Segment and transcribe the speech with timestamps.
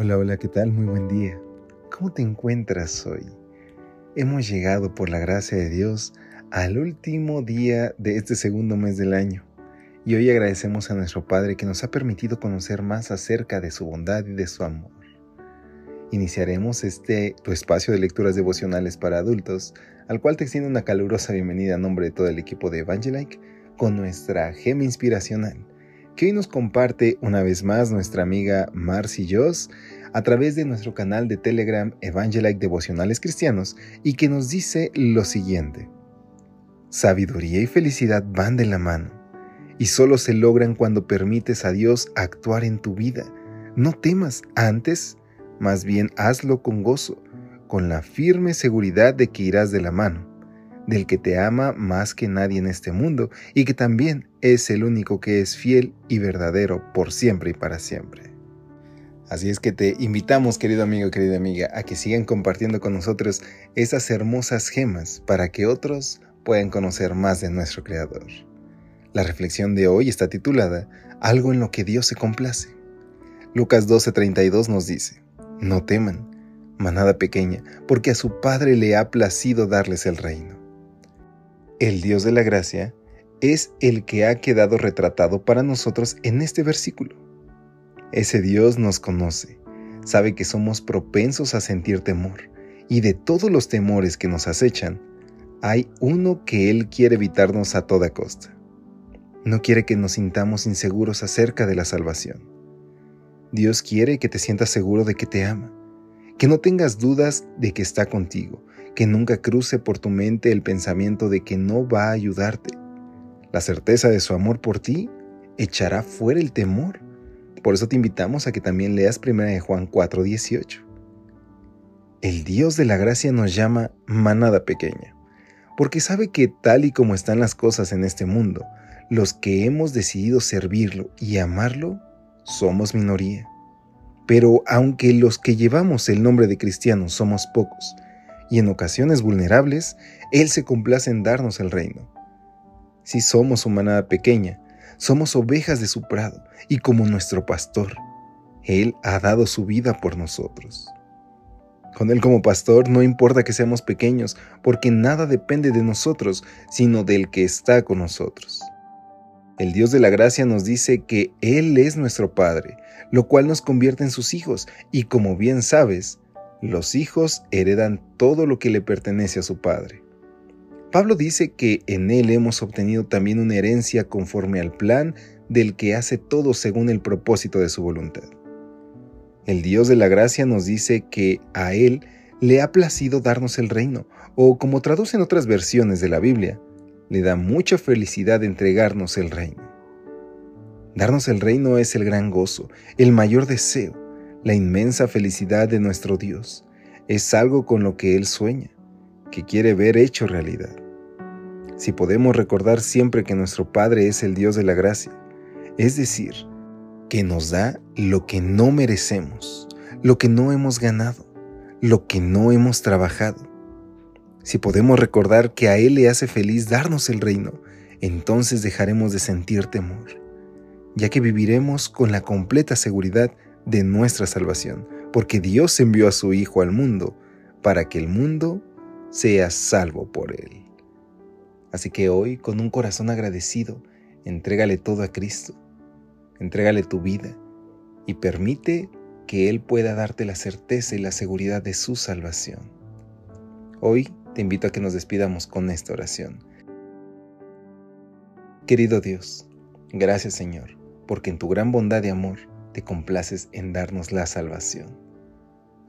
[0.00, 0.70] Hola, hola, ¿qué tal?
[0.70, 1.40] Muy buen día.
[1.90, 3.26] ¿Cómo te encuentras hoy?
[4.14, 6.12] Hemos llegado por la gracia de Dios
[6.52, 9.44] al último día de este segundo mes del año.
[10.04, 13.86] Y hoy agradecemos a nuestro Padre que nos ha permitido conocer más acerca de su
[13.86, 14.92] bondad y de su amor.
[16.12, 19.74] Iniciaremos este tu espacio de lecturas devocionales para adultos,
[20.06, 23.40] al cual te extiendo una calurosa bienvenida a nombre de todo el equipo de Evangelike
[23.76, 25.66] con nuestra gema inspiracional,
[26.18, 29.70] que hoy nos comparte una vez más nuestra amiga Marcy Joss
[30.12, 35.24] a través de nuestro canal de Telegram Evangelike Devocionales Cristianos y que nos dice lo
[35.24, 35.88] siguiente.
[36.90, 39.10] Sabiduría y felicidad van de la mano
[39.78, 43.24] y solo se logran cuando permites a Dios actuar en tu vida.
[43.76, 45.16] No temas antes,
[45.60, 47.22] más bien hazlo con gozo,
[47.68, 50.26] con la firme seguridad de que irás de la mano,
[50.86, 54.84] del que te ama más que nadie en este mundo y que también es el
[54.84, 58.27] único que es fiel y verdadero por siempre y para siempre.
[59.30, 63.42] Así es que te invitamos, querido amigo, querida amiga, a que sigan compartiendo con nosotros
[63.74, 68.26] esas hermosas gemas para que otros puedan conocer más de nuestro Creador.
[69.12, 70.88] La reflexión de hoy está titulada
[71.20, 72.70] Algo en lo que Dios se complace.
[73.52, 75.22] Lucas 12:32 nos dice,
[75.60, 76.30] No teman,
[76.78, 80.56] manada pequeña, porque a su Padre le ha placido darles el reino.
[81.80, 82.94] El Dios de la gracia
[83.42, 87.27] es el que ha quedado retratado para nosotros en este versículo.
[88.12, 89.58] Ese Dios nos conoce,
[90.04, 92.50] sabe que somos propensos a sentir temor,
[92.88, 95.00] y de todos los temores que nos acechan,
[95.60, 98.56] hay uno que Él quiere evitarnos a toda costa.
[99.44, 102.48] No quiere que nos sintamos inseguros acerca de la salvación.
[103.52, 105.72] Dios quiere que te sientas seguro de que te ama,
[106.38, 110.62] que no tengas dudas de que está contigo, que nunca cruce por tu mente el
[110.62, 112.76] pensamiento de que no va a ayudarte.
[113.52, 115.10] La certeza de su amor por ti
[115.56, 117.00] echará fuera el temor.
[117.62, 120.84] Por eso te invitamos a que también leas 1 Juan 4:18.
[122.20, 125.14] El Dios de la gracia nos llama manada pequeña
[125.78, 128.66] porque sabe que tal y como están las cosas en este mundo,
[129.10, 132.00] los que hemos decidido servirlo y amarlo
[132.42, 133.46] somos minoría.
[134.26, 137.94] Pero aunque los que llevamos el nombre de cristianos somos pocos,
[138.50, 139.96] y en ocasiones vulnerables,
[140.32, 142.10] Él se complace en darnos el reino.
[143.04, 144.58] Si somos su manada pequeña,
[144.96, 147.94] somos ovejas de su prado, y como nuestro pastor,
[148.64, 150.88] Él ha dado su vida por nosotros.
[151.94, 157.04] Con Él como pastor no importa que seamos pequeños, porque nada depende de nosotros, sino
[157.04, 158.60] del que está con nosotros.
[159.58, 162.76] El Dios de la gracia nos dice que Él es nuestro Padre,
[163.10, 166.20] lo cual nos convierte en sus hijos, y como bien sabes,
[166.62, 170.02] los hijos heredan todo lo que le pertenece a su Padre.
[170.90, 175.14] Pablo dice que en Él hemos obtenido también una herencia conforme al plan
[175.50, 178.24] del que hace todo según el propósito de su voluntad.
[179.44, 182.06] El Dios de la gracia nos dice que a Él
[182.40, 186.58] le ha placido darnos el reino, o como traducen otras versiones de la Biblia,
[187.10, 189.62] le da mucha felicidad entregarnos el reino.
[190.94, 193.94] Darnos el reino es el gran gozo, el mayor deseo,
[194.42, 196.64] la inmensa felicidad de nuestro Dios.
[197.08, 198.70] Es algo con lo que Él sueña,
[199.30, 200.76] que quiere ver hecho realidad.
[201.76, 205.12] Si podemos recordar siempre que nuestro Padre es el Dios de la gracia,
[205.78, 206.34] es decir,
[207.08, 209.68] que nos da lo que no merecemos,
[210.02, 211.26] lo que no hemos ganado,
[211.80, 213.48] lo que no hemos trabajado.
[214.42, 217.52] Si podemos recordar que a Él le hace feliz darnos el reino,
[218.00, 220.20] entonces dejaremos de sentir temor,
[220.96, 223.32] ya que viviremos con la completa seguridad
[223.66, 227.16] de nuestra salvación, porque Dios envió a su Hijo al mundo
[227.62, 228.62] para que el mundo
[229.10, 230.64] sea salvo por Él.
[231.72, 233.82] Así que hoy, con un corazón agradecido,
[234.24, 235.54] entrégale todo a Cristo
[236.40, 237.36] Entrégale tu vida
[238.06, 238.88] y permite
[239.26, 242.70] que Él pueda darte la certeza y la seguridad de su salvación.
[243.80, 246.44] Hoy te invito a que nos despidamos con esta oración.
[248.66, 249.48] Querido Dios,
[249.90, 252.38] gracias Señor, porque en tu gran bondad y amor
[252.72, 255.07] te complaces en darnos la salvación.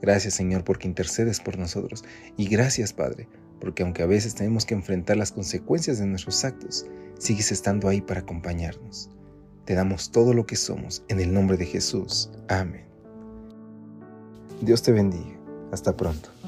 [0.02, 2.04] Gracias Señor porque intercedes por nosotros
[2.38, 3.28] y gracias Padre
[3.60, 6.86] porque aunque a veces tenemos que enfrentar las consecuencias de nuestros actos,
[7.18, 9.10] sigues estando ahí para acompañarnos.
[9.66, 12.32] te damos todo lo que somos en el nombre de Jesús.
[12.48, 12.86] Amén.
[14.62, 15.38] Dios te bendiga.
[15.72, 16.39] Hasta pronto.